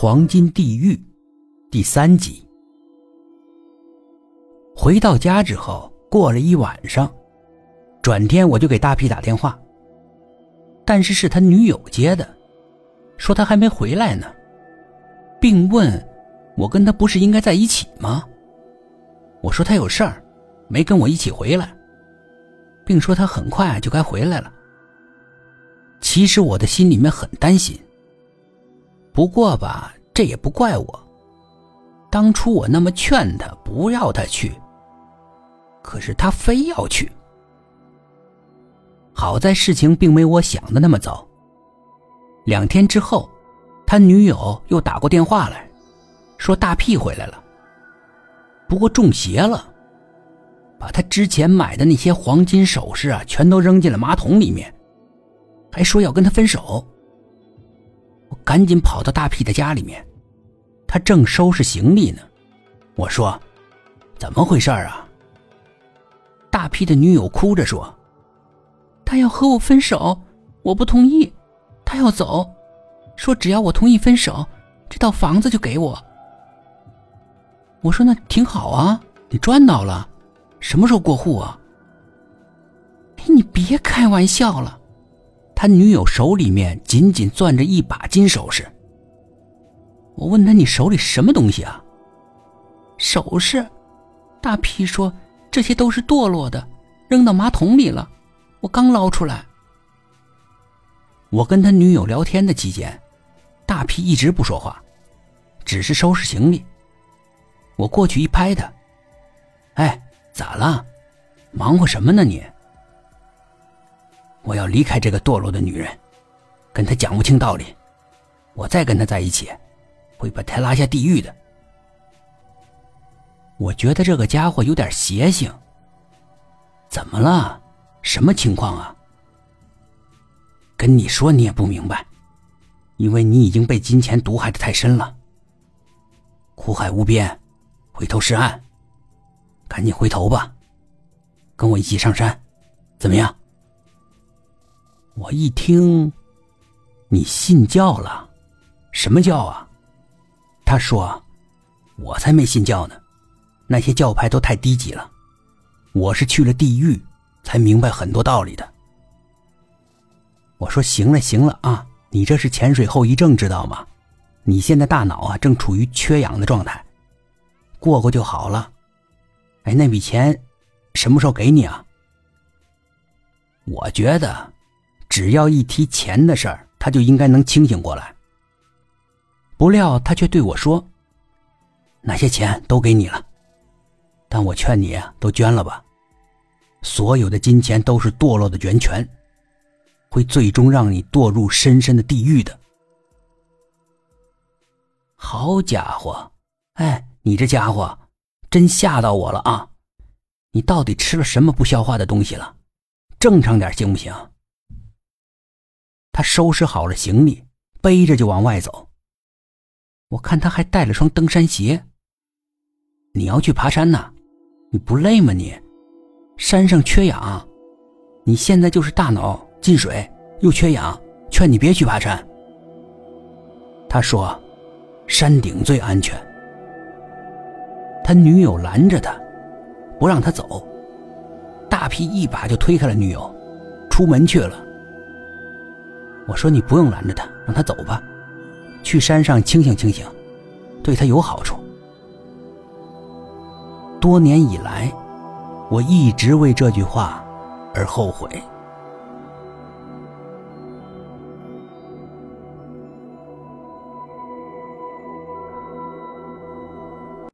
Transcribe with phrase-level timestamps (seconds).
[0.00, 0.96] 黄金地狱
[1.72, 2.48] 第三集。
[4.76, 7.12] 回到家之后，过了一晚上，
[8.00, 9.60] 转天我就给大屁打电话，
[10.86, 12.24] 但是是他女友接的，
[13.16, 14.32] 说他还没回来呢，
[15.40, 15.92] 并问
[16.56, 18.22] 我跟他不是应该在一起吗？
[19.40, 20.22] 我说他有事儿，
[20.68, 21.76] 没跟我一起回来，
[22.86, 24.52] 并说他很快就该回来了。
[26.00, 27.76] 其实我的心里面很担心。
[29.18, 31.04] 不过吧，这也不怪我。
[32.08, 34.54] 当初我那么劝他不要他去，
[35.82, 37.10] 可是他非要去。
[39.12, 41.26] 好在事情并没我想的那么糟。
[42.44, 43.28] 两天之后，
[43.84, 45.68] 他女友又打过电话来，
[46.36, 47.42] 说大屁回来了。
[48.68, 49.66] 不过中邪了，
[50.78, 54.72] 把他之前买的那些黄金首饰啊，全都扔进了马桶里面，
[55.72, 56.86] 还说要跟他分手。
[58.48, 60.02] 赶紧跑到大屁的家里面，
[60.86, 62.22] 他正收拾行李呢。
[62.94, 63.38] 我说
[64.16, 65.06] ：“怎么回事啊？”
[66.48, 67.94] 大屁的女友哭着说
[69.04, 70.18] ：“他要和我分手，
[70.62, 71.30] 我不同意，
[71.84, 72.50] 他要走，
[73.16, 74.46] 说只要我同意分手，
[74.88, 76.02] 这套房子就给我。”
[77.84, 80.08] 我说：“那挺好啊，你赚到了，
[80.58, 81.60] 什么时候过户啊？”
[83.18, 84.80] 哎，你别开玩笑了。
[85.60, 88.64] 他女友手里面紧紧攥着一把金首饰。
[90.14, 91.82] 我问他：“你手里什么东西啊？”
[92.96, 93.66] 首饰，
[94.40, 95.12] 大屁说
[95.50, 96.64] ：“这些都是堕落的，
[97.08, 98.08] 扔到马桶里了，
[98.60, 99.44] 我刚捞出来。”
[101.28, 102.96] 我跟他女友聊天的期间，
[103.66, 104.80] 大屁一直不说话，
[105.64, 106.64] 只是收拾行李。
[107.74, 108.72] 我过去一拍他
[109.74, 110.00] ：“哎，
[110.32, 110.86] 咋了？
[111.50, 112.44] 忙活什么呢你？”
[114.48, 115.86] 我要离开这个堕落的女人，
[116.72, 117.76] 跟她讲不清道理。
[118.54, 119.50] 我再跟她在一起，
[120.16, 121.36] 会把她拉下地狱的。
[123.58, 125.52] 我觉得这个家伙有点邪性。
[126.88, 127.60] 怎么了？
[128.00, 128.96] 什么情况啊？
[130.78, 132.06] 跟你说你也不明白，
[132.96, 135.14] 因为你已经被金钱毒害的太深了。
[136.54, 137.38] 苦海无边，
[137.92, 138.62] 回头是岸。
[139.68, 140.50] 赶紧回头吧，
[141.54, 142.40] 跟我一起上山，
[142.98, 143.34] 怎么样？
[145.18, 146.12] 我一听，
[147.08, 148.28] 你信教了？
[148.92, 149.68] 什么教啊？
[150.64, 151.20] 他说
[151.98, 152.94] ：“我才没信教呢，
[153.66, 155.10] 那些教派都太低级了。
[155.92, 157.02] 我是去了地狱，
[157.42, 158.72] 才明白很多道理的。”
[160.58, 163.84] 我说：“行了行了啊，你这是潜水后遗症，知道吗？
[164.44, 166.84] 你现在大脑啊正处于缺氧的状态，
[167.80, 168.70] 过过就好了。
[169.64, 170.40] 哎，那笔钱
[170.94, 171.84] 什么时候给你啊？
[173.64, 174.48] 我觉得。”
[175.18, 178.14] 只要一提钱的事儿，他就应该能清醒过来。
[179.56, 180.86] 不料他却对我说
[182.00, 183.26] ：“那些钱都给你了，
[184.28, 185.84] 但我劝你啊，都捐了吧。
[186.82, 189.04] 所有的金钱都是堕落的源泉，
[190.08, 192.56] 会最终让你堕入深深的地狱的。”
[195.18, 196.30] 好家伙，
[196.74, 197.98] 哎，你这家伙
[198.50, 199.68] 真吓到我了啊！
[200.52, 202.54] 你到底吃了什么不消化的东西了？
[203.18, 204.14] 正常点行不行？
[206.18, 207.44] 他收拾好了行李，
[207.80, 208.88] 背着就往外走。
[210.08, 211.80] 我看他还带了双登山鞋。
[213.14, 214.10] 你要去爬山呐？
[214.72, 215.32] 你不累吗？
[215.32, 215.56] 你
[216.36, 217.46] 山上缺氧，
[218.24, 222.26] 你现在就是大脑进水又缺氧，劝你别去爬山。
[223.88, 224.36] 他说
[225.06, 226.20] ：“山顶最安全。”
[228.02, 229.16] 他女友拦着他，
[230.00, 230.66] 不让他走。
[231.70, 233.32] 大皮一把就推开了女友，
[233.88, 234.64] 出门去了。
[236.28, 238.02] 我说：“你不用拦着他，让他走吧，
[238.82, 240.06] 去山上清醒清醒，
[240.82, 241.56] 对他有好处。”
[243.98, 244.92] 多年以来，
[245.70, 247.24] 我一直为这句话
[247.74, 248.28] 而后悔。